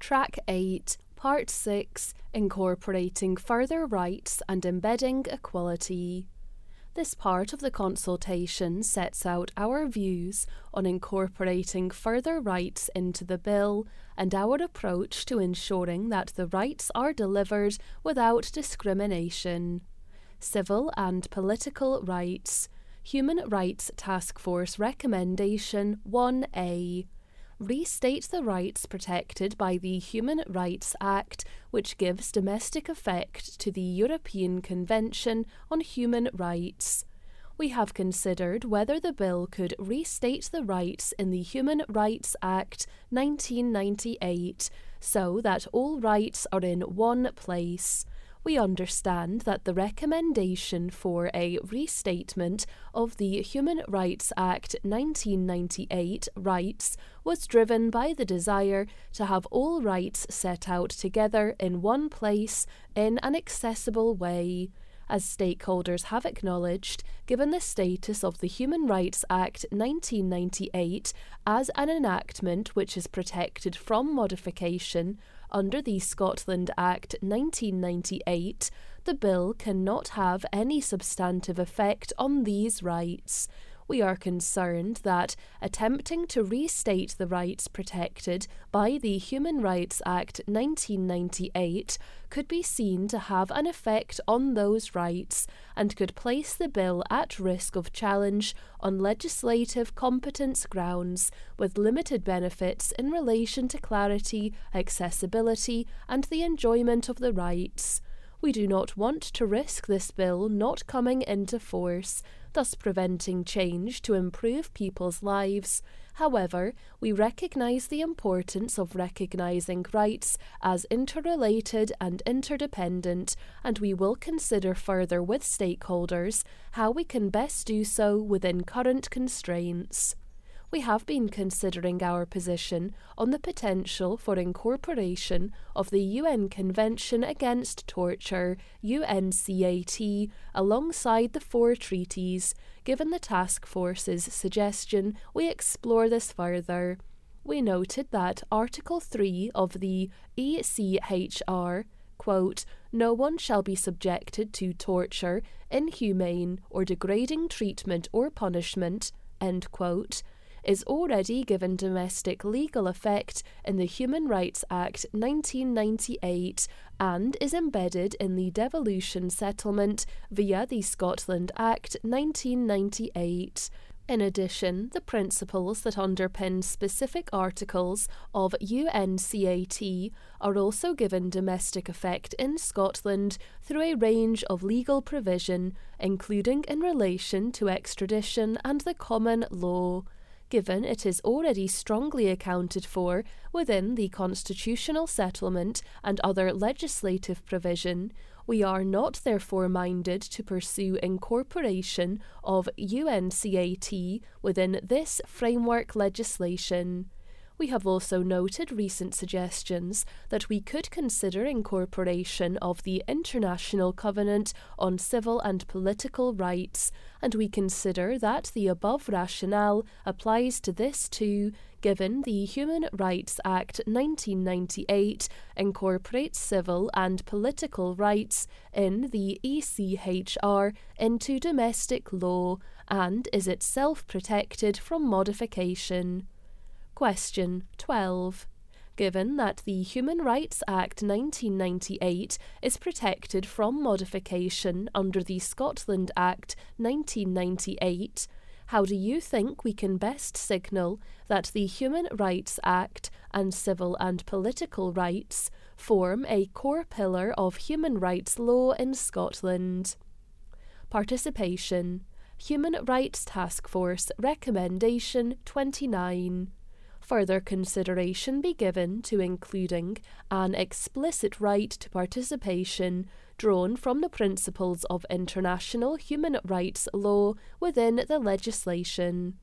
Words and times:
Track 0.00 0.38
8, 0.48 0.96
Part 1.14 1.50
6 1.50 2.14
Incorporating 2.32 3.36
Further 3.36 3.84
Rights 3.84 4.42
and 4.48 4.64
Embedding 4.64 5.26
Equality. 5.30 6.26
This 6.94 7.12
part 7.12 7.52
of 7.52 7.60
the 7.60 7.70
consultation 7.70 8.82
sets 8.82 9.26
out 9.26 9.50
our 9.58 9.86
views 9.86 10.46
on 10.72 10.86
incorporating 10.86 11.90
further 11.90 12.40
rights 12.40 12.88
into 12.96 13.26
the 13.26 13.36
bill 13.36 13.86
and 14.16 14.34
our 14.34 14.56
approach 14.56 15.26
to 15.26 15.38
ensuring 15.38 16.08
that 16.08 16.32
the 16.34 16.46
rights 16.46 16.90
are 16.94 17.12
delivered 17.12 17.76
without 18.02 18.50
discrimination. 18.52 19.82
Civil 20.40 20.90
and 20.96 21.30
Political 21.30 22.02
Rights 22.02 22.70
Human 23.02 23.46
Rights 23.46 23.90
Task 23.98 24.38
Force 24.38 24.78
Recommendation 24.78 26.00
1A 26.08 27.06
restate 27.60 28.24
the 28.30 28.42
rights 28.42 28.86
protected 28.86 29.56
by 29.58 29.76
the 29.76 29.98
Human 29.98 30.42
Rights 30.48 30.96
Act, 30.98 31.44
which 31.70 31.98
gives 31.98 32.32
domestic 32.32 32.88
effect 32.88 33.60
to 33.60 33.70
the 33.70 33.82
European 33.82 34.62
Convention 34.62 35.44
on 35.70 35.80
Human 35.80 36.30
Rights. 36.32 37.04
We 37.58 37.68
have 37.68 37.92
considered 37.92 38.64
whether 38.64 38.98
the 38.98 39.12
bill 39.12 39.46
could 39.46 39.74
restate 39.78 40.48
the 40.50 40.64
rights 40.64 41.12
in 41.18 41.30
the 41.30 41.42
Human 41.42 41.82
Rights 41.86 42.34
Act 42.40 42.86
1998 43.10 44.70
so 44.98 45.42
that 45.42 45.66
all 45.70 46.00
rights 46.00 46.46
are 46.50 46.62
in 46.62 46.80
one 46.80 47.30
place 47.36 48.06
we 48.42 48.56
understand 48.56 49.42
that 49.42 49.64
the 49.64 49.74
recommendation 49.74 50.88
for 50.88 51.30
a 51.34 51.58
restatement 51.70 52.64
of 52.94 53.18
the 53.18 53.42
Human 53.42 53.82
Rights 53.86 54.32
Act 54.36 54.76
1998 54.82 56.28
rights 56.36 56.96
was 57.22 57.46
driven 57.46 57.90
by 57.90 58.14
the 58.16 58.24
desire 58.24 58.86
to 59.12 59.26
have 59.26 59.46
all 59.46 59.82
rights 59.82 60.26
set 60.30 60.68
out 60.68 60.90
together 60.90 61.54
in 61.60 61.82
one 61.82 62.08
place 62.08 62.66
in 62.94 63.18
an 63.22 63.36
accessible 63.36 64.14
way. 64.14 64.70
As 65.08 65.24
stakeholders 65.24 66.04
have 66.04 66.24
acknowledged, 66.24 67.02
given 67.26 67.50
the 67.50 67.60
status 67.60 68.22
of 68.22 68.38
the 68.38 68.46
Human 68.46 68.86
Rights 68.86 69.24
Act 69.28 69.66
1998 69.70 71.12
as 71.46 71.68
an 71.74 71.90
enactment 71.90 72.76
which 72.76 72.96
is 72.96 73.08
protected 73.08 73.74
from 73.74 74.14
modification, 74.14 75.18
under 75.52 75.82
the 75.82 75.98
Scotland 75.98 76.70
Act 76.76 77.16
1998, 77.20 78.70
the 79.04 79.14
bill 79.14 79.54
cannot 79.54 80.08
have 80.08 80.44
any 80.52 80.80
substantive 80.80 81.58
effect 81.58 82.12
on 82.18 82.44
these 82.44 82.82
rights. 82.82 83.48
We 83.90 84.02
are 84.02 84.14
concerned 84.14 85.00
that 85.02 85.34
attempting 85.60 86.28
to 86.28 86.44
restate 86.44 87.16
the 87.18 87.26
rights 87.26 87.66
protected 87.66 88.46
by 88.70 88.98
the 89.02 89.18
Human 89.18 89.60
Rights 89.60 90.00
Act 90.06 90.40
1998 90.46 91.98
could 92.28 92.46
be 92.46 92.62
seen 92.62 93.08
to 93.08 93.18
have 93.18 93.50
an 93.50 93.66
effect 93.66 94.20
on 94.28 94.54
those 94.54 94.94
rights 94.94 95.48
and 95.74 95.96
could 95.96 96.14
place 96.14 96.54
the 96.54 96.68
bill 96.68 97.02
at 97.10 97.40
risk 97.40 97.74
of 97.74 97.92
challenge 97.92 98.54
on 98.78 99.00
legislative 99.00 99.96
competence 99.96 100.66
grounds 100.66 101.32
with 101.58 101.76
limited 101.76 102.22
benefits 102.22 102.92
in 102.92 103.10
relation 103.10 103.66
to 103.66 103.78
clarity, 103.78 104.54
accessibility, 104.72 105.84
and 106.08 106.22
the 106.30 106.44
enjoyment 106.44 107.08
of 107.08 107.16
the 107.16 107.32
rights. 107.32 108.00
We 108.42 108.52
do 108.52 108.66
not 108.66 108.96
want 108.96 109.22
to 109.22 109.44
risk 109.44 109.86
this 109.86 110.10
bill 110.10 110.48
not 110.48 110.86
coming 110.86 111.20
into 111.22 111.58
force, 111.60 112.22
thus 112.52 112.74
preventing 112.74 113.44
change 113.44 114.02
to 114.02 114.14
improve 114.14 114.72
people's 114.74 115.22
lives. 115.22 115.82
However, 116.14 116.74
we 117.00 117.12
recognise 117.12 117.86
the 117.86 118.00
importance 118.00 118.78
of 118.78 118.96
recognising 118.96 119.86
rights 119.92 120.36
as 120.62 120.86
interrelated 120.90 121.92
and 122.00 122.22
interdependent, 122.26 123.36
and 123.64 123.78
we 123.78 123.94
will 123.94 124.16
consider 124.16 124.74
further 124.74 125.22
with 125.22 125.42
stakeholders 125.42 126.42
how 126.72 126.90
we 126.90 127.04
can 127.04 127.30
best 127.30 127.66
do 127.66 127.84
so 127.84 128.18
within 128.18 128.64
current 128.64 129.08
constraints 129.10 130.14
we 130.70 130.80
have 130.80 131.04
been 131.04 131.28
considering 131.28 132.02
our 132.02 132.24
position 132.24 132.94
on 133.18 133.30
the 133.30 133.38
potential 133.38 134.16
for 134.16 134.36
incorporation 134.36 135.52
of 135.74 135.90
the 135.90 136.02
UN 136.02 136.48
Convention 136.48 137.24
Against 137.24 137.86
Torture, 137.88 138.56
UNCAT, 138.84 140.30
alongside 140.54 141.32
the 141.32 141.40
four 141.40 141.74
treaties. 141.74 142.54
Given 142.84 143.10
the 143.10 143.18
task 143.18 143.66
force's 143.66 144.24
suggestion, 144.24 145.16
we 145.34 145.48
explore 145.48 146.08
this 146.08 146.30
further. 146.32 146.98
We 147.42 147.62
noted 147.62 148.08
that 148.12 148.42
Article 148.52 149.00
3 149.00 149.50
of 149.54 149.80
the 149.80 150.08
ECHR 150.38 151.84
quote, 152.18 152.64
No 152.92 153.12
one 153.12 153.38
shall 153.38 153.62
be 153.62 153.74
subjected 153.74 154.52
to 154.52 154.72
torture, 154.74 155.42
inhumane, 155.70 156.60
or 156.68 156.84
degrading 156.84 157.48
treatment 157.48 158.08
or 158.12 158.30
punishment, 158.30 159.10
end 159.40 159.70
quote, 159.72 160.22
is 160.64 160.82
already 160.84 161.42
given 161.42 161.76
domestic 161.76 162.44
legal 162.44 162.86
effect 162.86 163.42
in 163.64 163.76
the 163.76 163.84
Human 163.84 164.28
Rights 164.28 164.64
Act 164.70 165.06
1998 165.12 166.66
and 166.98 167.36
is 167.40 167.54
embedded 167.54 168.14
in 168.14 168.36
the 168.36 168.50
devolution 168.50 169.30
settlement 169.30 170.06
via 170.30 170.66
the 170.66 170.82
Scotland 170.82 171.52
Act 171.56 171.96
1998. 172.02 173.70
In 174.10 174.20
addition, 174.20 174.90
the 174.92 175.00
principles 175.00 175.82
that 175.82 175.94
underpin 175.94 176.64
specific 176.64 177.28
articles 177.32 178.08
of 178.34 178.56
UNCAT 178.60 180.10
are 180.40 180.56
also 180.56 180.94
given 180.94 181.30
domestic 181.30 181.88
effect 181.88 182.34
in 182.34 182.58
Scotland 182.58 183.38
through 183.62 183.82
a 183.82 183.94
range 183.94 184.42
of 184.50 184.64
legal 184.64 185.00
provision, 185.00 185.74
including 186.00 186.64
in 186.66 186.80
relation 186.80 187.52
to 187.52 187.68
extradition 187.68 188.58
and 188.64 188.80
the 188.80 188.94
common 188.94 189.44
law 189.48 190.02
given 190.50 190.84
it 190.84 191.06
is 191.06 191.20
already 191.24 191.66
strongly 191.66 192.28
accounted 192.28 192.84
for 192.84 193.24
within 193.52 193.94
the 193.94 194.08
constitutional 194.08 195.06
settlement 195.06 195.80
and 196.04 196.20
other 196.20 196.52
legislative 196.52 197.44
provision, 197.46 198.12
we 198.46 198.62
are 198.62 198.84
not 198.84 199.20
therefore 199.24 199.68
minded 199.68 200.20
to 200.20 200.42
pursue 200.42 200.98
incorporation 201.02 202.20
of 202.42 202.68
UNCAT 202.76 204.20
within 204.42 204.80
this 204.82 205.20
framework 205.26 205.94
legislation. 205.94 207.08
We 207.60 207.66
have 207.66 207.86
also 207.86 208.22
noted 208.22 208.72
recent 208.72 209.14
suggestions 209.14 210.06
that 210.30 210.48
we 210.48 210.62
could 210.62 210.90
consider 210.90 211.44
incorporation 211.44 212.56
of 212.56 212.82
the 212.84 213.04
International 213.06 213.92
Covenant 213.92 214.54
on 214.78 214.96
Civil 214.96 215.40
and 215.40 215.68
Political 215.68 216.32
Rights, 216.32 216.90
and 217.20 217.34
we 217.34 217.50
consider 217.50 218.18
that 218.18 218.50
the 218.54 218.66
above 218.66 219.10
rationale 219.10 219.84
applies 220.06 220.58
to 220.62 220.72
this 220.72 221.06
too, 221.06 221.52
given 221.82 222.22
the 222.22 222.46
Human 222.46 222.88
Rights 222.94 223.38
Act 223.44 223.82
1998 223.84 225.28
incorporates 225.54 226.38
civil 226.38 226.90
and 226.94 227.22
political 227.26 227.94
rights 227.94 228.46
in 228.72 229.10
the 229.10 229.38
ECHR 229.44 230.72
into 230.98 231.38
domestic 231.38 232.10
law 232.10 232.56
and 232.88 233.28
is 233.34 233.46
itself 233.46 234.06
protected 234.06 234.78
from 234.78 235.06
modification. 235.06 236.26
Question 237.00 237.64
12. 237.78 238.46
Given 238.96 239.36
that 239.38 239.62
the 239.64 239.80
Human 239.80 240.18
Rights 240.18 240.62
Act 240.68 241.02
1998 241.02 242.36
is 242.60 242.76
protected 242.76 243.46
from 243.46 243.82
modification 243.82 244.90
under 244.94 245.22
the 245.22 245.38
Scotland 245.38 246.10
Act 246.14 246.56
1998, 246.76 248.26
how 248.66 248.84
do 248.84 248.94
you 248.94 249.18
think 249.18 249.64
we 249.64 249.72
can 249.72 249.96
best 249.96 250.36
signal 250.36 251.00
that 251.28 251.50
the 251.54 251.64
Human 251.64 252.06
Rights 252.12 252.60
Act 252.64 253.08
and 253.32 253.54
civil 253.54 253.96
and 253.98 254.26
political 254.26 254.92
rights 254.92 255.50
form 255.78 256.26
a 256.28 256.50
core 256.52 256.84
pillar 256.84 257.32
of 257.38 257.56
human 257.56 257.98
rights 257.98 258.38
law 258.38 258.72
in 258.72 258.92
Scotland? 258.92 259.96
Participation 260.90 262.04
Human 262.36 262.76
Rights 262.84 263.24
Task 263.24 263.66
Force 263.68 264.12
Recommendation 264.18 265.36
29 265.46 266.52
further 267.10 267.40
consideration 267.40 268.40
be 268.40 268.54
given 268.54 269.02
to 269.02 269.18
including 269.18 269.98
an 270.30 270.54
explicit 270.54 271.40
right 271.40 271.70
to 271.70 271.90
participation 271.90 273.04
drawn 273.36 273.74
from 273.74 274.00
the 274.00 274.08
principles 274.08 274.84
of 274.84 275.04
international 275.10 275.96
human 275.96 276.38
rights 276.44 276.88
law 276.94 277.34
within 277.58 278.04
the 278.06 278.20
legislation. 278.20 279.34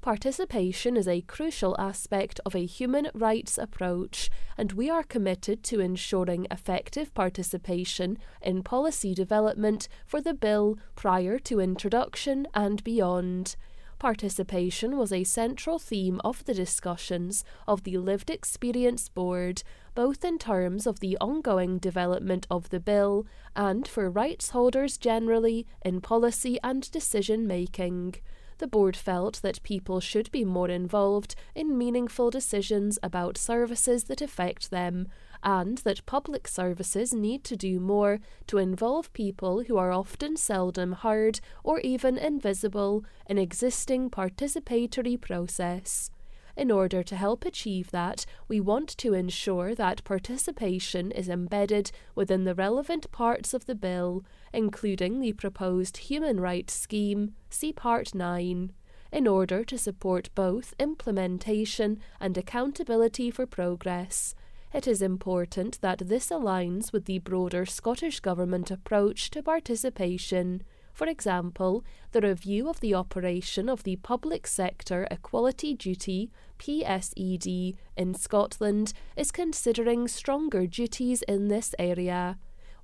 Participation 0.00 0.96
is 0.96 1.06
a 1.06 1.20
crucial 1.20 1.76
aspect 1.78 2.40
of 2.44 2.56
a 2.56 2.66
human 2.66 3.08
rights 3.14 3.56
approach, 3.56 4.28
and 4.58 4.72
we 4.72 4.90
are 4.90 5.04
committed 5.04 5.62
to 5.62 5.78
ensuring 5.78 6.48
effective 6.50 7.14
participation 7.14 8.18
in 8.42 8.64
policy 8.64 9.14
development 9.14 9.86
for 10.04 10.20
the 10.20 10.34
bill 10.34 10.76
prior 10.96 11.38
to 11.38 11.60
introduction 11.60 12.48
and 12.52 12.82
beyond 12.82 13.54
Participation 13.98 14.98
was 14.98 15.10
a 15.10 15.24
central 15.24 15.78
theme 15.78 16.20
of 16.22 16.44
the 16.44 16.52
discussions 16.52 17.44
of 17.66 17.84
the 17.84 17.96
Lived 17.96 18.28
Experience 18.28 19.08
Board, 19.08 19.62
both 19.94 20.22
in 20.22 20.38
terms 20.38 20.86
of 20.86 21.00
the 21.00 21.16
ongoing 21.18 21.78
development 21.78 22.46
of 22.50 22.68
the 22.68 22.78
bill 22.78 23.26
and 23.54 23.88
for 23.88 24.10
rights 24.10 24.50
holders 24.50 24.98
generally 24.98 25.66
in 25.82 26.02
policy 26.02 26.58
and 26.62 26.90
decision 26.90 27.46
making. 27.46 28.16
The 28.58 28.66
board 28.66 28.96
felt 28.96 29.40
that 29.42 29.62
people 29.62 30.00
should 30.00 30.30
be 30.30 30.44
more 30.44 30.68
involved 30.68 31.34
in 31.54 31.78
meaningful 31.78 32.30
decisions 32.30 32.98
about 33.02 33.38
services 33.38 34.04
that 34.04 34.20
affect 34.20 34.70
them, 34.70 35.08
and 35.42 35.78
that 35.78 36.06
public 36.06 36.48
services 36.48 37.12
need 37.12 37.44
to 37.44 37.56
do 37.56 37.80
more 37.80 38.20
to 38.46 38.58
involve 38.58 39.12
people 39.12 39.64
who 39.64 39.76
are 39.76 39.92
often 39.92 40.36
seldom 40.36 40.92
heard 40.92 41.40
or 41.64 41.80
even 41.80 42.18
invisible 42.18 43.04
in 43.26 43.38
existing 43.38 44.10
participatory 44.10 45.20
process. 45.20 46.10
In 46.56 46.70
order 46.70 47.02
to 47.02 47.16
help 47.16 47.44
achieve 47.44 47.90
that, 47.90 48.24
we 48.48 48.60
want 48.60 48.88
to 48.96 49.12
ensure 49.12 49.74
that 49.74 50.04
participation 50.04 51.10
is 51.10 51.28
embedded 51.28 51.90
within 52.14 52.44
the 52.44 52.54
relevant 52.54 53.10
parts 53.12 53.52
of 53.52 53.66
the 53.66 53.74
bill, 53.74 54.24
including 54.54 55.20
the 55.20 55.34
proposed 55.34 55.98
human 55.98 56.40
rights 56.40 56.72
scheme, 56.72 57.34
see 57.50 57.72
Part 57.72 58.14
9 58.14 58.72
in 59.12 59.26
order 59.26 59.64
to 59.64 59.78
support 59.78 60.28
both 60.34 60.74
implementation 60.78 61.98
and 62.20 62.36
accountability 62.36 63.30
for 63.30 63.46
progress. 63.46 64.34
It 64.76 64.86
is 64.86 65.00
important 65.00 65.80
that 65.80 66.00
this 66.06 66.28
aligns 66.28 66.92
with 66.92 67.06
the 67.06 67.18
broader 67.18 67.64
Scottish 67.64 68.20
Government 68.20 68.70
approach 68.70 69.30
to 69.30 69.42
participation. 69.42 70.62
For 70.92 71.06
example, 71.06 71.82
the 72.12 72.20
review 72.20 72.68
of 72.68 72.80
the 72.80 72.92
operation 72.92 73.70
of 73.70 73.84
the 73.84 73.96
Public 73.96 74.46
Sector 74.46 75.08
Equality 75.10 75.72
Duty 75.72 76.30
PSED 76.58 77.74
in 77.96 78.12
Scotland 78.12 78.92
is 79.16 79.32
considering 79.32 80.08
stronger 80.08 80.66
duties 80.66 81.22
in 81.22 81.48
this 81.48 81.74
area. 81.78 82.36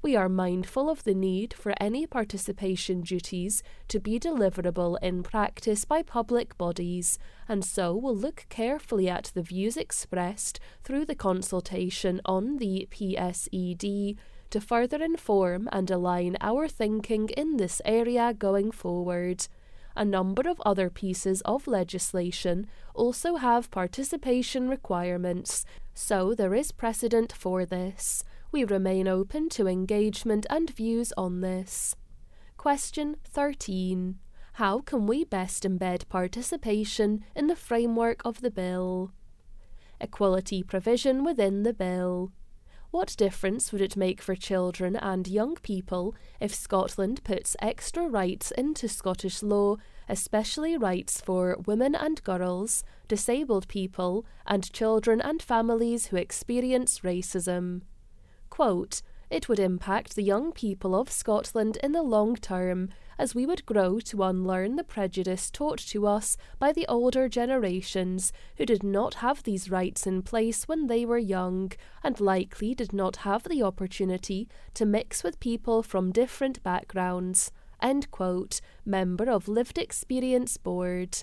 We 0.03 0.17
are 0.17 0.29
mindful 0.29 0.91
of 0.91 1.05
the 1.05 1.15
need 1.15 1.55
for 1.55 1.75
any 1.79 2.09
participation 2.09 3.03
duties 3.03 3.63
to 3.87 4.01
be 4.01 4.19
deliverable 4.19 4.99
in 5.01 5.23
practice 5.23 5.85
by 5.85 6.03
public 6.03 6.59
bodies, 6.59 7.21
and 7.49 7.65
so 7.65 7.95
will 7.95 8.17
look 8.17 8.47
carefully 8.49 9.09
at 9.09 9.31
the 9.33 9.43
views 9.43 9.77
expressed 9.77 10.59
through 10.83 11.05
the 11.05 11.15
consultation 11.15 12.21
on 12.25 12.57
the 12.57 12.89
PSED 12.91 14.17
to 14.51 14.61
further 14.61 15.01
inform 15.01 15.69
and 15.71 15.89
align 15.89 16.37
our 16.41 16.67
thinking 16.67 17.29
in 17.29 17.57
this 17.57 17.81
area 17.85 18.35
going 18.37 18.73
forward. 18.73 19.47
A 19.94 20.05
number 20.05 20.49
of 20.49 20.61
other 20.65 20.89
pieces 20.89 21.41
of 21.43 21.67
legislation 21.67 22.67
also 22.94 23.37
have 23.37 23.71
participation 23.71 24.69
requirements, 24.69 25.65
so 25.94 26.35
there 26.35 26.55
is 26.55 26.73
precedent 26.73 27.33
for 27.33 27.67
this. 27.67 28.25
We 28.50 28.65
remain 28.65 29.09
open 29.09 29.49
to 29.50 29.67
engagement 29.67 30.47
and 30.50 30.71
views 30.71 31.12
on 31.17 31.41
this. 31.41 31.94
Question 32.56 33.17
13. 33.25 34.19
How 34.55 34.81
can 34.81 35.06
we 35.06 35.25
best 35.25 35.65
embed 35.65 36.09
participation 36.09 37.25
in 37.35 37.47
the 37.47 37.56
framework 37.56 38.23
of 38.25 38.41
the 38.41 38.50
bill? 38.50 39.12
Equality 40.00 40.62
provision 40.62 41.25
within 41.25 41.62
the 41.62 41.73
bill. 41.73 42.33
What 42.93 43.17
difference 43.17 43.73
would 43.73 43.81
it 43.81 43.97
make 43.97 44.21
for 44.21 44.37
children 44.37 44.97
and 44.97 45.27
young 45.27 45.55
people 45.56 46.15
if 46.41 46.55
Scotland 46.55 47.25
puts 47.25 47.56
extra 47.59 48.06
rights 48.06 48.50
into 48.50 48.87
Scottish 48.87 49.43
law, 49.43 49.79
especially 50.11 50.77
rights 50.77 51.19
for 51.19 51.56
women 51.65 51.94
and 51.94 52.23
girls, 52.23 52.85
disabled 53.09 53.67
people, 53.67 54.27
and 54.47 54.71
children 54.75 55.23
and 55.23 55.41
families 55.43 56.09
who 56.09 56.17
experience 56.17 56.99
racism? 56.99 57.81
Quote, 58.50 59.00
it 59.32 59.49
would 59.49 59.58
impact 59.58 60.14
the 60.14 60.23
young 60.23 60.52
people 60.52 60.94
of 60.94 61.11
Scotland 61.11 61.79
in 61.82 61.93
the 61.93 62.02
long 62.02 62.37
term, 62.37 62.90
as 63.19 63.34
we 63.34 63.46
would 63.46 63.64
grow 63.64 63.99
to 63.99 64.23
unlearn 64.23 64.76
the 64.76 64.84
prejudice 64.84 65.50
taught 65.50 65.79
to 65.79 66.06
us 66.06 66.37
by 66.58 66.70
the 66.70 66.87
older 66.87 67.31
generations 67.31 68.31
who 68.58 68.67
did 68.67 68.82
not 68.82 69.14
have 69.14 69.43
these 69.43 69.70
rights 69.70 70.06
in 70.06 70.20
place 70.20 70.69
when 70.69 70.87
they 70.87 71.06
were 71.06 71.17
young 71.17 71.73
and 72.05 72.20
likely 72.20 72.75
did 72.75 72.93
not 72.93 73.17
have 73.17 73.44
the 73.44 73.62
opportunity 73.62 74.49
to 74.75 74.84
mix 74.84 75.25
with 75.25 75.40
people 75.40 75.82
from 75.82 76.12
different 76.12 76.62
backgrounds. 76.62 77.50
End 77.81 78.11
quote, 78.11 78.61
member 78.84 79.31
of 79.31 79.49
Lived 79.49 79.79
Experience 79.79 80.58
Board. 80.58 81.23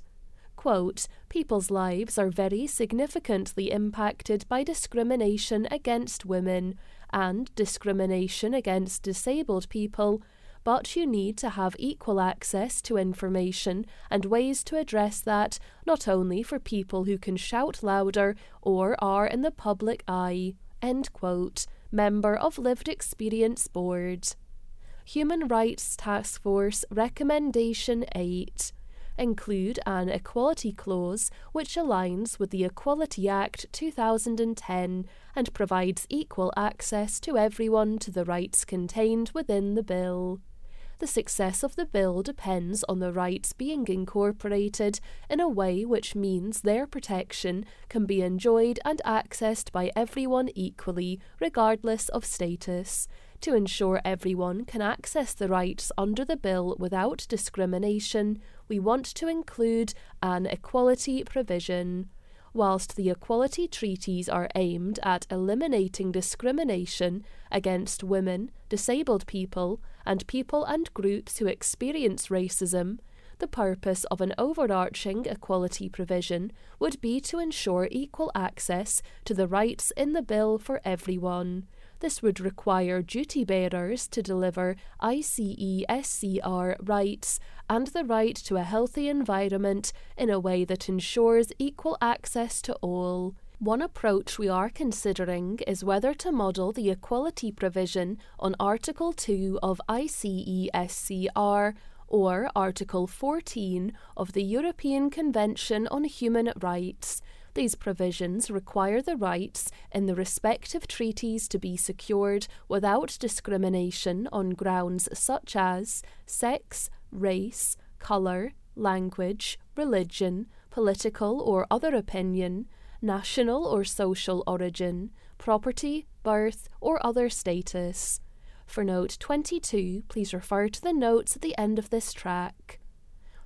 Quote, 0.56 1.08
People's 1.30 1.70
lives 1.72 2.18
are 2.18 2.30
very 2.30 2.68
significantly 2.68 3.72
impacted 3.72 4.46
by 4.50 4.64
discrimination 4.64 5.68
against 5.72 6.26
women 6.26 6.76
and 7.12 7.54
discrimination 7.56 8.54
against 8.54 9.04
disabled 9.04 9.68
people 9.70 10.22
but 10.64 10.96
you 10.96 11.06
need 11.06 11.38
to 11.38 11.50
have 11.52 11.76
equal 11.80 12.20
access 12.20 12.82
to 12.82 12.98
information 12.98 13.86
and 14.10 14.26
ways 14.26 14.64
to 14.66 14.78
address 14.78 15.22
that, 15.22 15.58
not 15.86 16.08
only 16.08 16.44
for 16.44 16.60
people 16.60 17.06
who 17.06 17.18
can 17.18 17.38
shout 17.38 17.82
louder 17.82 18.36
or 18.62 18.96
are 19.04 19.26
in 19.26 19.42
the 19.42 19.52
public 19.52 20.04
eye. 20.08 20.54
End 20.82 21.12
quote. 21.14 21.66
Member 21.92 22.36
of 22.36 22.58
Lived 22.58 22.88
Experience 22.88 23.68
Board. 23.68 24.36
Human 25.06 25.48
Rights 25.48 25.96
Task 25.96 26.42
Force 26.44 26.86
Recommendation 26.92 28.06
8 28.16 28.72
include 29.20 29.80
an 29.86 30.10
equality 30.10 30.72
clause 30.72 31.30
which 31.52 31.76
aligns 31.76 32.40
with 32.40 32.50
the 32.50 32.64
Equality 32.64 33.28
Act 33.30 33.66
2010 33.72 35.06
and 35.36 35.54
provides 35.54 36.08
equal 36.10 36.54
access 36.56 37.20
to 37.20 37.38
everyone 37.38 38.00
to 38.00 38.12
the 38.12 38.26
rights 38.26 38.66
contained 38.66 39.32
within 39.34 39.76
the 39.76 39.84
bill 39.84 40.40
the 41.00 41.08
success 41.08 41.64
of 41.64 41.78
the 41.78 41.86
bill 41.86 42.22
depends 42.22 42.84
on 42.90 43.00
the 43.00 43.14
rights 43.14 43.54
being 43.54 43.88
incorporated 43.88 45.00
in 45.30 45.40
a 45.40 45.48
way 45.48 45.86
which 45.86 46.14
means 46.14 46.60
their 46.60 46.86
protection 46.86 47.66
can 47.88 48.06
be 48.06 48.22
enjoyed 48.22 48.82
and 48.84 49.02
accessed 49.06 49.72
by 49.72 49.92
everyone 49.96 50.50
equally, 50.56 51.22
regardless 51.40 52.10
of 52.10 52.26
status. 52.26 53.08
To 53.42 53.56
ensure 53.56 54.02
everyone 54.04 54.66
can 54.66 54.82
access 54.82 55.34
the 55.34 55.48
rights 55.48 55.94
under 55.98 56.26
the 56.26 56.36
bill 56.36 56.76
without 56.78 57.26
discrimination, 57.30 58.42
we 58.68 58.80
want 58.80 59.06
to 59.16 59.30
include 59.30 59.94
an 60.22 60.46
equality 60.46 61.24
provision. 61.24 62.10
Whilst 62.54 62.98
the 62.98 63.10
equality 63.10 63.68
treaties 63.68 64.28
are 64.28 64.50
aimed 64.56 65.00
at 65.04 65.26
eliminating 65.32 66.12
discrimination 66.12 67.24
against 67.50 68.04
women, 68.04 68.52
disabled 68.68 69.26
people, 69.26 69.80
and 70.06 70.28
people 70.28 70.66
and 70.66 70.94
groups 70.94 71.38
who 71.38 71.46
experience 71.46 72.28
racism, 72.28 72.98
the 73.38 73.48
purpose 73.48 74.04
of 74.06 74.20
an 74.20 74.34
overarching 74.38 75.26
equality 75.26 75.88
provision 75.88 76.52
would 76.78 77.00
be 77.00 77.22
to 77.22 77.40
ensure 77.40 77.88
equal 77.90 78.32
access 78.36 79.02
to 79.24 79.34
the 79.34 79.48
rights 79.48 79.94
in 79.96 80.12
the 80.12 80.22
bill 80.22 80.58
for 80.58 80.82
everyone. 80.84 81.68
This 82.00 82.22
would 82.22 82.40
require 82.40 83.02
duty 83.02 83.44
bearers 83.44 84.08
to 84.10 84.22
deliver 84.22 84.78
ICESCR 85.02 86.76
rights 86.82 87.40
and 87.70 87.88
the 87.88 88.06
right 88.06 88.36
to 88.36 88.56
a 88.56 88.64
healthy 88.64 89.10
environment 89.10 89.92
in 90.18 90.30
a 90.30 90.40
way 90.40 90.64
that 90.64 90.88
ensures 90.88 91.52
equal 91.60 91.98
access 92.02 92.62
to 92.62 92.74
all. 92.76 93.36
One 93.60 93.82
approach 93.82 94.40
we 94.40 94.48
are 94.48 94.70
considering 94.70 95.60
is 95.68 95.84
whether 95.84 96.14
to 96.14 96.32
model 96.32 96.72
the 96.72 96.90
equality 96.90 97.52
provision 97.52 98.18
on 98.40 98.56
Article 98.58 99.12
2 99.12 99.60
of 99.62 99.82
ICESCR 99.90 101.74
or 102.08 102.50
Article 102.56 103.08
14 103.08 103.92
of 104.16 104.32
the 104.32 104.44
European 104.44 105.10
Convention 105.10 105.88
on 105.92 106.06
Human 106.06 106.54
Rights. 106.62 107.22
These 107.54 107.76
provisions 107.76 108.52
require 108.52 109.02
the 109.02 109.16
rights 109.16 109.72
in 109.92 110.06
the 110.06 110.16
respective 110.16 110.88
treaties 110.88 111.48
to 111.50 111.60
be 111.60 111.76
secured 111.76 112.48
without 112.68 113.18
discrimination 113.20 114.28
on 114.32 114.52
grounds 114.52 115.10
such 115.14 115.56
as 115.56 116.04
sex, 116.26 116.90
race, 117.12 117.76
colour, 117.98 118.54
language, 118.76 119.60
religion, 119.76 120.48
political 120.70 121.42
or 121.42 121.66
other 121.72 121.94
opinion, 121.96 122.68
national 123.02 123.66
or 123.66 123.84
social 123.84 124.44
origin, 124.46 125.12
property, 125.38 126.06
birth, 126.24 126.68
or 126.80 127.04
other 127.06 127.30
status. 127.30 128.20
For 128.66 128.84
note 128.84 129.18
22, 129.20 130.04
please 130.08 130.34
refer 130.34 130.70
to 130.70 130.82
the 130.82 130.94
notes 130.94 131.36
at 131.36 131.42
the 131.42 131.58
end 131.58 131.80
of 131.80 131.90
this 131.90 132.14
track. 132.14 132.79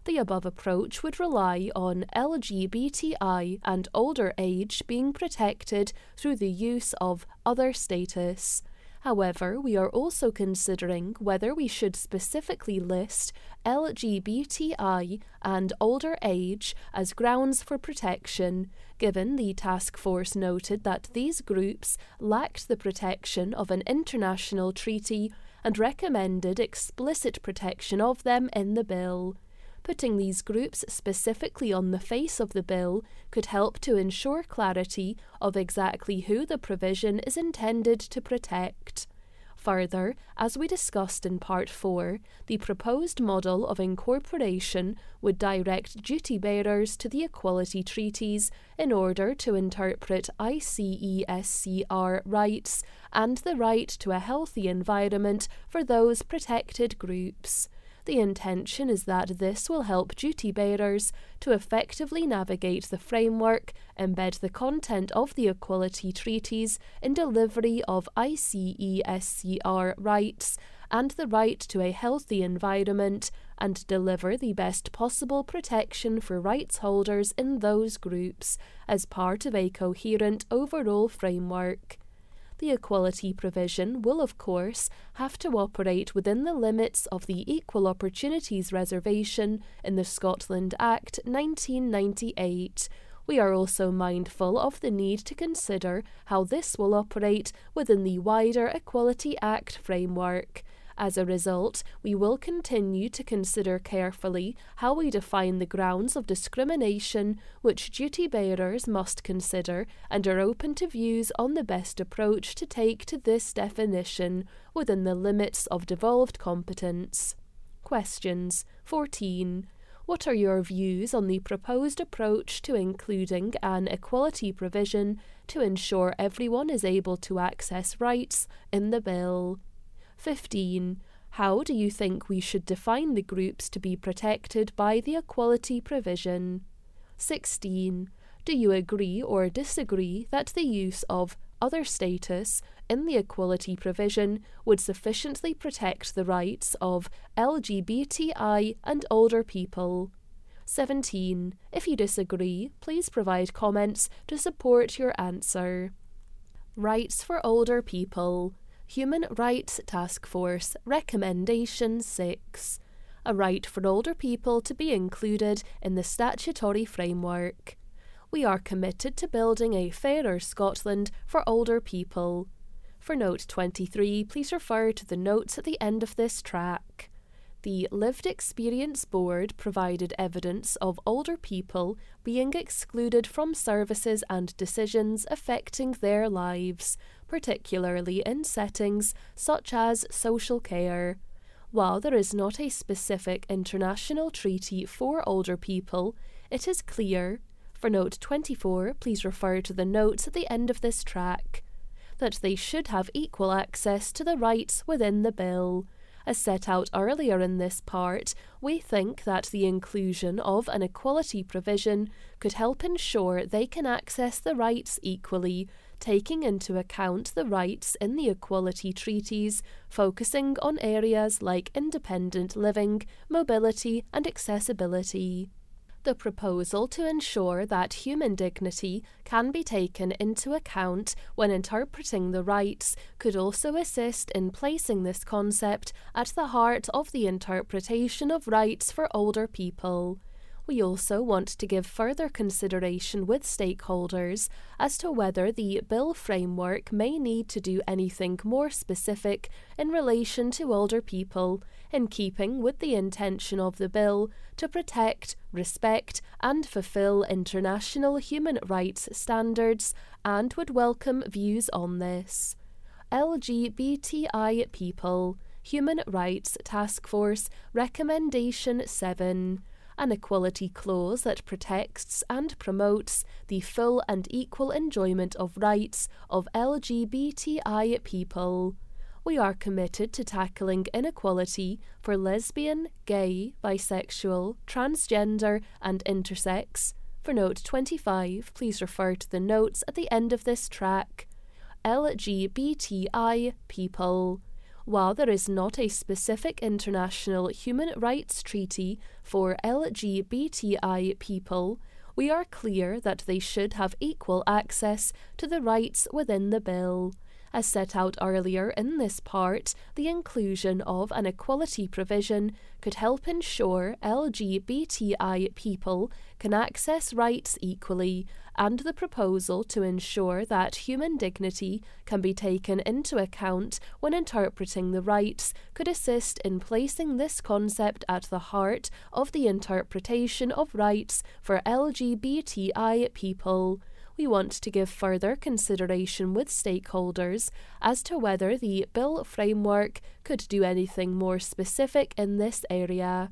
The 0.05 0.17
above 0.17 0.45
approach 0.45 1.01
would 1.01 1.19
rely 1.19 1.69
on 1.75 2.05
LGBTI 2.13 3.59
and 3.63 3.87
older 3.93 4.33
age 4.37 4.83
being 4.85 5.13
protected 5.13 5.93
through 6.17 6.35
the 6.35 6.49
use 6.49 6.93
of 6.99 7.25
other 7.45 7.71
status. 7.71 8.63
However, 9.01 9.59
we 9.59 9.75
are 9.75 9.89
also 9.89 10.31
considering 10.31 11.15
whether 11.19 11.53
we 11.53 11.67
should 11.67 11.95
specifically 11.95 12.79
list 12.79 13.33
LGBTI 13.65 15.21
and 15.41 15.73
older 15.81 16.17
age 16.21 16.75
as 16.93 17.13
grounds 17.13 17.61
for 17.63 17.77
protection, 17.77 18.69
given 18.97 19.35
the 19.35 19.53
task 19.53 19.97
force 19.97 20.35
noted 20.35 20.83
that 20.83 21.09
these 21.13 21.41
groups 21.41 21.97
lacked 22.19 22.67
the 22.67 22.77
protection 22.77 23.53
of 23.53 23.71
an 23.71 23.83
international 23.87 24.71
treaty 24.71 25.33
and 25.63 25.77
recommended 25.77 26.59
explicit 26.59 27.41
protection 27.41 27.99
of 27.99 28.23
them 28.23 28.49
in 28.53 28.73
the 28.73 28.83
bill. 28.85 29.35
Putting 29.83 30.15
these 30.15 30.41
groups 30.41 30.85
specifically 30.87 31.73
on 31.73 31.91
the 31.91 31.99
face 31.99 32.39
of 32.39 32.51
the 32.51 32.63
bill 32.63 33.03
could 33.31 33.47
help 33.47 33.79
to 33.79 33.97
ensure 33.97 34.41
clarity 34.41 35.17
of 35.41 35.57
exactly 35.57 36.21
who 36.21 36.45
the 36.45 36.57
provision 36.57 37.19
is 37.19 37.35
intended 37.35 37.99
to 37.99 38.21
protect. 38.21 39.07
Further, 39.57 40.15
as 40.35 40.57
we 40.57 40.67
discussed 40.67 41.25
in 41.25 41.39
Part 41.39 41.69
4, 41.69 42.19
the 42.47 42.57
proposed 42.57 43.21
model 43.21 43.65
of 43.65 43.79
incorporation 43.79 44.97
would 45.21 45.37
direct 45.37 46.01
duty 46.01 46.37
bearers 46.37 46.97
to 46.97 47.07
the 47.07 47.23
equality 47.23 47.81
treaties 47.81 48.51
in 48.77 48.91
order 48.91 49.33
to 49.35 49.55
interpret 49.55 50.29
ICESCR 50.37 52.21
rights 52.25 52.83
and 53.13 53.37
the 53.37 53.55
right 53.55 53.87
to 53.87 54.11
a 54.11 54.19
healthy 54.19 54.67
environment 54.67 55.47
for 55.69 55.81
those 55.81 56.23
protected 56.23 56.99
groups. 56.99 57.69
The 58.05 58.19
intention 58.19 58.89
is 58.89 59.05
that 59.05 59.37
this 59.39 59.69
will 59.69 59.83
help 59.83 60.15
duty 60.15 60.51
bearers 60.51 61.13
to 61.39 61.51
effectively 61.51 62.27
navigate 62.27 62.85
the 62.85 62.97
framework, 62.97 63.71
embed 63.97 64.39
the 64.39 64.49
content 64.49 65.11
of 65.13 65.33
the 65.35 65.47
equality 65.47 66.11
treaties 66.11 66.79
in 67.01 67.13
delivery 67.13 67.81
of 67.87 68.09
ICESCR 68.17 69.93
rights 69.97 70.57
and 70.91 71.11
the 71.11 71.27
right 71.27 71.59
to 71.59 71.81
a 71.81 71.91
healthy 71.91 72.43
environment, 72.43 73.31
and 73.57 73.87
deliver 73.87 74.35
the 74.35 74.53
best 74.53 74.91
possible 74.91 75.43
protection 75.43 76.19
for 76.19 76.41
rights 76.41 76.79
holders 76.79 77.33
in 77.37 77.59
those 77.59 77.95
groups 77.97 78.57
as 78.87 79.05
part 79.05 79.45
of 79.45 79.55
a 79.55 79.69
coherent 79.69 80.45
overall 80.51 81.07
framework 81.07 81.97
the 82.59 82.71
equality 82.71 83.33
provision 83.33 84.01
will, 84.01 84.21
of 84.21 84.37
course, 84.37 84.89
have 85.13 85.37
to 85.39 85.57
operate 85.57 86.15
within 86.15 86.43
the 86.43 86.53
limits 86.53 87.05
of 87.07 87.25
the 87.25 87.51
Equal 87.53 87.87
Opportunities 87.87 88.73
Reservation 88.73 89.63
in 89.83 89.95
the 89.95 90.03
Scotland 90.03 90.75
Act 90.79 91.19
1998. 91.25 92.89
We 93.25 93.39
are 93.39 93.53
also 93.53 93.91
mindful 93.91 94.59
of 94.59 94.79
the 94.81 94.91
need 94.91 95.19
to 95.19 95.35
consider 95.35 96.03
how 96.25 96.43
this 96.43 96.77
will 96.77 96.93
operate 96.93 97.51
within 97.73 98.03
the 98.03 98.19
wider 98.19 98.67
Equality 98.67 99.35
Act 99.41 99.77
framework. 99.77 100.63
As 100.97 101.17
a 101.17 101.25
result, 101.25 101.83
we 102.03 102.13
will 102.13 102.37
continue 102.37 103.09
to 103.09 103.23
consider 103.23 103.79
carefully 103.79 104.55
how 104.77 104.93
we 104.93 105.09
define 105.09 105.59
the 105.59 105.65
grounds 105.65 106.15
of 106.15 106.27
discrimination 106.27 107.39
which 107.61 107.89
duty 107.89 108.27
bearers 108.27 108.87
must 108.87 109.23
consider 109.23 109.87
and 110.09 110.27
are 110.27 110.39
open 110.39 110.75
to 110.75 110.87
views 110.87 111.31
on 111.39 111.55
the 111.55 111.63
best 111.63 111.99
approach 111.99 112.53
to 112.55 112.65
take 112.65 113.05
to 113.05 113.17
this 113.17 113.53
definition 113.53 114.45
within 114.73 115.03
the 115.03 115.15
limits 115.15 115.65
of 115.67 115.85
devolved 115.85 116.37
competence. 116.37 117.35
Questions 117.83 118.65
14. 118.85 119.67
What 120.05 120.27
are 120.27 120.33
your 120.33 120.61
views 120.61 121.13
on 121.13 121.27
the 121.27 121.39
proposed 121.39 122.01
approach 122.01 122.61
to 122.63 122.75
including 122.75 123.53
an 123.63 123.87
equality 123.87 124.51
provision 124.51 125.21
to 125.47 125.61
ensure 125.61 126.13
everyone 126.19 126.69
is 126.69 126.83
able 126.83 127.15
to 127.17 127.39
access 127.39 128.01
rights 128.01 128.47
in 128.71 128.89
the 128.89 128.99
bill? 128.99 129.59
15. 130.23 131.01
How 131.31 131.63
do 131.63 131.73
you 131.73 131.91
think 131.91 132.29
we 132.29 132.39
should 132.39 132.65
define 132.65 133.13
the 133.13 133.21
groups 133.21 133.67
to 133.67 133.77
be 133.77 133.97
protected 133.97 134.71
by 134.77 135.01
the 135.01 135.17
equality 135.17 135.81
provision? 135.81 136.61
16. 137.17 138.09
Do 138.45 138.55
you 138.55 138.71
agree 138.71 139.21
or 139.21 139.49
disagree 139.49 140.27
that 140.31 140.53
the 140.55 140.61
use 140.61 141.03
of 141.09 141.35
other 141.61 141.83
status 141.83 142.61
in 142.89 143.05
the 143.05 143.17
equality 143.17 143.75
provision 143.75 144.39
would 144.63 144.79
sufficiently 144.79 145.53
protect 145.53 146.15
the 146.15 146.23
rights 146.23 146.73
of 146.79 147.09
LGBTI 147.35 148.77
and 148.81 149.05
older 149.11 149.43
people? 149.43 150.09
17. 150.65 151.53
If 151.73 151.85
you 151.85 151.97
disagree, 151.97 152.71
please 152.79 153.09
provide 153.09 153.51
comments 153.51 154.07
to 154.27 154.37
support 154.37 154.97
your 154.97 155.13
answer. 155.17 155.91
Rights 156.77 157.25
for 157.25 157.45
older 157.45 157.81
people. 157.81 158.53
Human 158.93 159.25
Rights 159.31 159.81
Task 159.87 160.27
Force 160.27 160.77
Recommendation 160.85 161.99
6 161.99 162.79
A 163.25 163.33
right 163.33 163.65
for 163.65 163.87
older 163.87 164.13
people 164.13 164.61
to 164.61 164.75
be 164.75 164.91
included 164.91 165.63
in 165.81 165.95
the 165.95 166.03
statutory 166.03 166.85
framework. 166.85 167.75
We 168.29 168.45
are 168.45 168.59
committed 168.59 169.17
to 169.17 169.27
building 169.27 169.73
a 169.73 169.89
fairer 169.89 170.39
Scotland 170.39 171.09
for 171.25 171.41
older 171.49 171.81
people. 171.81 172.47
For 172.99 173.15
Note 173.15 173.45
23, 173.47 174.25
please 174.25 174.53
refer 174.53 174.91
to 174.91 175.05
the 175.07 175.17
notes 175.17 175.57
at 175.57 175.63
the 175.63 175.81
end 175.81 176.03
of 176.03 176.15
this 176.15 176.43
track. 176.43 177.09
The 177.63 177.87
Lived 177.91 178.25
Experience 178.25 179.05
Board 179.05 179.55
provided 179.55 180.13
evidence 180.19 180.75
of 180.81 180.99
older 181.05 181.37
people 181.37 181.97
being 182.21 182.51
excluded 182.53 183.25
from 183.25 183.53
services 183.53 184.21
and 184.29 184.55
decisions 184.57 185.25
affecting 185.31 185.93
their 185.93 186.27
lives, 186.27 186.97
particularly 187.25 188.21
in 188.25 188.43
settings 188.43 189.13
such 189.33 189.73
as 189.73 190.05
social 190.11 190.59
care. 190.59 191.19
While 191.71 192.01
there 192.01 192.13
is 192.13 192.33
not 192.33 192.59
a 192.59 192.67
specific 192.67 193.45
international 193.47 194.29
treaty 194.29 194.85
for 194.85 195.27
older 195.27 195.55
people, 195.55 196.17
it 196.51 196.67
is 196.67 196.81
clear, 196.81 197.39
for 197.71 197.89
note 197.89 198.17
24, 198.19 198.95
please 198.99 199.23
refer 199.23 199.61
to 199.61 199.71
the 199.71 199.85
notes 199.85 200.27
at 200.27 200.33
the 200.33 200.51
end 200.51 200.69
of 200.69 200.81
this 200.81 201.01
track, 201.01 201.63
that 202.17 202.39
they 202.41 202.55
should 202.55 202.89
have 202.89 203.09
equal 203.13 203.53
access 203.53 204.11
to 204.11 204.25
the 204.25 204.35
rights 204.35 204.83
within 204.85 205.23
the 205.23 205.31
bill. 205.31 205.87
As 206.25 206.37
set 206.37 206.69
out 206.69 206.89
earlier 206.93 207.39
in 207.41 207.57
this 207.57 207.81
part, 207.81 208.33
we 208.61 208.79
think 208.79 209.23
that 209.25 209.47
the 209.47 209.65
inclusion 209.65 210.39
of 210.39 210.69
an 210.69 210.81
equality 210.81 211.43
provision 211.43 212.09
could 212.39 212.53
help 212.53 212.83
ensure 212.83 213.45
they 213.45 213.67
can 213.67 213.85
access 213.85 214.39
the 214.39 214.55
rights 214.55 214.99
equally, 215.01 215.67
taking 215.99 216.43
into 216.43 216.77
account 216.77 217.33
the 217.35 217.45
rights 217.45 217.95
in 217.99 218.15
the 218.15 218.29
equality 218.29 218.93
treaties, 218.93 219.61
focusing 219.89 220.57
on 220.61 220.79
areas 220.79 221.41
like 221.41 221.71
independent 221.75 222.55
living, 222.55 223.01
mobility, 223.29 224.05
and 224.13 224.25
accessibility 224.25 225.49
the 226.03 226.15
proposal 226.15 226.87
to 226.87 227.07
ensure 227.07 227.65
that 227.65 228.05
human 228.05 228.35
dignity 228.35 229.03
can 229.23 229.51
be 229.51 229.63
taken 229.63 230.11
into 230.13 230.53
account 230.53 231.15
when 231.35 231.51
interpreting 231.51 232.31
the 232.31 232.43
rights 232.43 232.95
could 233.19 233.35
also 233.35 233.75
assist 233.75 234.31
in 234.31 234.51
placing 234.51 235.03
this 235.03 235.23
concept 235.23 235.93
at 236.13 236.27
the 236.35 236.47
heart 236.47 236.87
of 236.93 237.11
the 237.11 237.27
interpretation 237.27 238.31
of 238.31 238.47
rights 238.47 238.91
for 238.91 239.07
older 239.15 239.47
people. 239.47 240.19
We 240.65 240.81
also 240.81 241.21
want 241.21 241.49
to 241.49 241.67
give 241.67 241.85
further 241.85 242.29
consideration 242.29 243.25
with 243.25 243.43
stakeholders 243.43 244.47
as 244.79 244.97
to 244.99 245.11
whether 245.11 245.51
the 245.51 245.81
bill 245.89 246.13
framework 246.13 246.89
may 246.91 247.19
need 247.19 247.49
to 247.49 247.59
do 247.59 247.81
anything 247.85 248.39
more 248.45 248.69
specific 248.69 249.49
in 249.77 249.89
relation 249.89 250.51
to 250.51 250.73
older 250.73 251.01
people, 251.01 251.61
in 251.91 252.07
keeping 252.07 252.61
with 252.61 252.79
the 252.79 252.95
intention 252.95 253.59
of 253.59 253.77
the 253.77 253.89
bill 253.89 254.31
to 254.55 254.69
protect, 254.69 255.35
respect, 255.51 256.21
and 256.39 256.65
fulfil 256.65 257.23
international 257.23 258.15
human 258.15 258.57
rights 258.65 259.09
standards, 259.11 259.93
and 260.23 260.53
would 260.53 260.69
welcome 260.69 261.23
views 261.27 261.69
on 261.73 261.99
this. 261.99 262.55
LGBTI 263.11 264.71
People 264.71 265.37
Human 265.61 265.99
Rights 266.07 266.57
Task 266.63 267.05
Force 267.05 267.49
Recommendation 267.73 268.87
7 268.87 269.61
an 269.97 270.11
equality 270.11 270.69
clause 270.69 271.23
that 271.23 271.45
protects 271.45 272.23
and 272.29 272.57
promotes 272.59 273.23
the 273.47 273.59
full 273.61 274.03
and 274.07 274.27
equal 274.29 274.71
enjoyment 274.71 275.35
of 275.35 275.57
rights 275.57 276.07
of 276.29 276.47
LGBTI 276.53 278.03
people. 278.03 278.75
We 279.25 279.37
are 279.37 279.53
committed 279.53 280.11
to 280.13 280.25
tackling 280.25 280.87
inequality 280.93 281.79
for 282.01 282.17
lesbian, 282.17 282.89
gay, 283.05 283.53
bisexual, 283.63 284.57
transgender, 284.67 285.61
and 285.81 286.03
intersex. 286.05 286.93
For 287.23 287.33
note 287.33 287.63
25, 287.63 288.51
please 288.53 288.81
refer 288.81 289.15
to 289.15 289.29
the 289.29 289.39
notes 289.39 289.81
at 289.87 289.95
the 289.95 290.11
end 290.11 290.33
of 290.33 290.43
this 290.43 290.67
track. 290.67 291.27
LGBTI 291.85 293.53
people. 293.69 294.41
While 294.85 295.13
there 295.13 295.29
is 295.29 295.47
not 295.47 295.79
a 295.79 295.87
specific 295.87 296.59
international 296.61 297.47
human 297.47 297.91
rights 297.95 298.43
treaty 298.43 298.99
for 299.23 299.55
LGBTI 299.63 301.17
people, 301.19 301.79
we 302.17 302.29
are 302.29 302.43
clear 302.45 302.99
that 302.99 303.23
they 303.25 303.39
should 303.39 303.73
have 303.73 303.95
equal 304.01 304.43
access 304.45 305.13
to 305.37 305.47
the 305.47 305.61
rights 305.61 306.07
within 306.11 306.49
the 306.49 306.59
bill. 306.59 307.13
As 307.55 307.67
set 307.67 307.95
out 307.95 308.17
earlier 308.19 308.71
in 308.71 308.97
this 308.97 309.19
part, 309.19 309.75
the 309.93 310.07
inclusion 310.07 310.81
of 310.81 311.11
an 311.11 311.27
equality 311.27 311.87
provision 311.87 312.53
could 312.81 312.95
help 312.95 313.27
ensure 313.27 313.95
LGBTI 314.01 315.53
people 315.53 316.11
can 316.39 316.51
access 316.51 317.13
rights 317.13 317.59
equally, 317.61 318.25
and 318.57 318.79
the 318.79 318.93
proposal 318.93 319.63
to 319.65 319.83
ensure 319.83 320.45
that 320.45 320.87
human 320.87 321.15
dignity 321.15 321.83
can 322.05 322.21
be 322.21 322.33
taken 322.33 322.79
into 322.79 323.17
account 323.17 323.79
when 323.99 324.15
interpreting 324.15 324.89
the 324.89 325.01
rights 325.01 325.53
could 325.75 325.87
assist 325.87 326.39
in 326.39 326.59
placing 326.59 327.17
this 327.17 327.39
concept 327.39 328.03
at 328.09 328.23
the 328.23 328.39
heart 328.39 328.89
of 329.11 329.31
the 329.31 329.45
interpretation 329.45 330.51
of 330.51 330.73
rights 330.73 331.21
for 331.39 331.61
LGBTI 331.67 333.13
people 333.13 333.79
we 334.17 334.27
want 334.27 334.51
to 334.51 334.71
give 334.71 334.89
further 334.89 335.35
consideration 335.35 336.33
with 336.33 336.49
stakeholders 336.49 337.49
as 337.81 338.03
to 338.03 338.17
whether 338.17 338.57
the 338.57 338.85
bill 338.93 339.23
framework 339.23 340.01
could 340.23 340.45
do 340.49 340.63
anything 340.63 341.15
more 341.15 341.39
specific 341.39 342.13
in 342.17 342.37
this 342.37 342.65
area. 342.69 343.31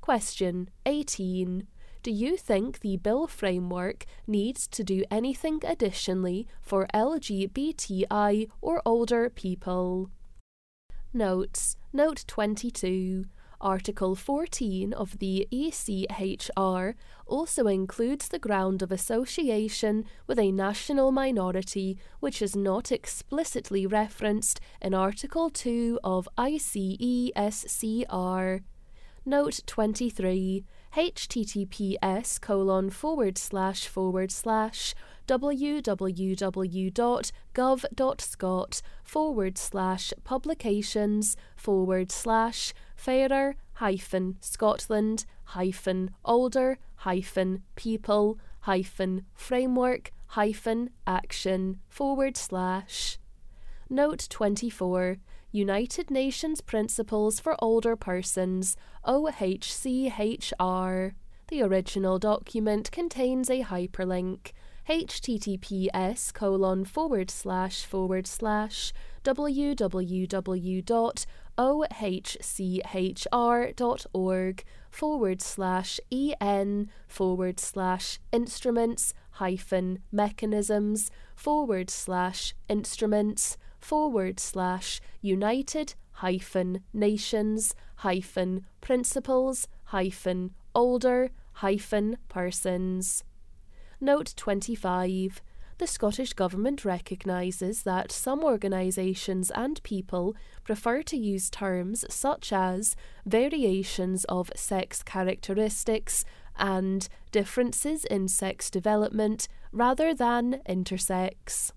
Question 0.00 0.68
18. 0.86 1.66
Do 2.02 2.10
you 2.10 2.36
think 2.38 2.80
the 2.80 2.96
bill 2.96 3.26
framework 3.26 4.06
needs 4.26 4.66
to 4.68 4.82
do 4.82 5.04
anything 5.10 5.60
additionally 5.66 6.46
for 6.62 6.86
LGBTI 6.94 8.48
or 8.62 8.82
older 8.86 9.28
people? 9.28 10.10
Notes 11.12 11.76
Note 11.92 12.24
22 12.26 13.24
Article 13.60 14.14
14 14.14 14.94
of 14.94 15.18
the 15.18 15.46
ECHR 15.52 16.94
also 17.26 17.66
includes 17.66 18.28
the 18.28 18.38
ground 18.38 18.80
of 18.80 18.90
association 18.90 20.06
with 20.26 20.38
a 20.38 20.50
national 20.50 21.12
minority 21.12 21.98
which 22.20 22.40
is 22.40 22.56
not 22.56 22.90
explicitly 22.90 23.86
referenced 23.86 24.60
in 24.80 24.94
Article 24.94 25.50
2 25.50 26.00
of 26.02 26.26
ICESCR. 26.38 27.42
Note 29.26 29.60
23 29.66 30.64
https 30.96 32.40
colon 32.40 32.88
forward 32.88 33.36
slash 33.36 33.86
forward 33.86 34.32
slash 34.32 34.94
www.gov.scot 35.28 36.02
forward 39.04 39.58
slash 39.58 40.12
publications 40.24 41.36
forward 41.54 42.10
slash 42.10 42.72
fairer 43.00 43.56
hyphen 43.72 44.36
Scotland 44.42 45.24
hyphen 45.56 46.10
older 46.22 46.78
hyphen 46.96 47.62
people 47.74 48.38
hyphen 48.60 49.24
framework 49.32 50.12
hyphen 50.26 50.90
action 51.06 51.78
forward 51.88 52.36
slash. 52.36 53.18
Note 53.88 54.26
24 54.28 55.16
United 55.50 56.10
Nations 56.10 56.60
Principles 56.60 57.40
for 57.40 57.56
Older 57.58 57.96
Persons, 57.96 58.76
OHCHR. 59.06 60.52
The 61.48 61.62
original 61.62 62.18
document 62.18 62.92
contains 62.92 63.48
a 63.48 63.62
hyperlink 63.62 64.52
https 64.88 66.34
colon 66.34 66.84
forward 66.84 67.30
slash 67.30 67.84
forward 67.84 68.26
slash 68.26 68.92
www.ohchr.org 69.24 70.24
forward 74.90 75.42
slash 75.42 76.00
en 76.10 76.90
forward 77.06 77.60
slash 77.60 78.18
instruments 78.32 79.14
hyphen 79.32 79.98
mechanisms 80.10 81.10
forward 81.36 81.90
slash 81.90 82.54
instruments 82.68 83.56
forward 83.78 84.40
slash 84.40 85.00
united 85.20 85.94
hyphen 86.12 86.82
nations 86.92 87.74
hyphen 87.96 88.66
principles 88.80 89.68
hyphen 89.84 90.50
older 90.74 91.30
hyphen 91.54 92.16
persons. 92.28 93.24
Note 94.00 94.32
25 94.36 95.42
the 95.80 95.86
Scottish 95.86 96.34
Government 96.34 96.84
recognises 96.84 97.84
that 97.84 98.12
some 98.12 98.44
organisations 98.44 99.50
and 99.50 99.82
people 99.82 100.36
prefer 100.62 101.02
to 101.04 101.16
use 101.16 101.48
terms 101.48 102.04
such 102.10 102.52
as 102.52 102.94
variations 103.24 104.24
of 104.24 104.52
sex 104.54 105.02
characteristics 105.02 106.22
and 106.58 107.08
differences 107.32 108.04
in 108.04 108.28
sex 108.28 108.68
development 108.68 109.48
rather 109.72 110.12
than 110.12 110.60
intersex. 110.68 111.72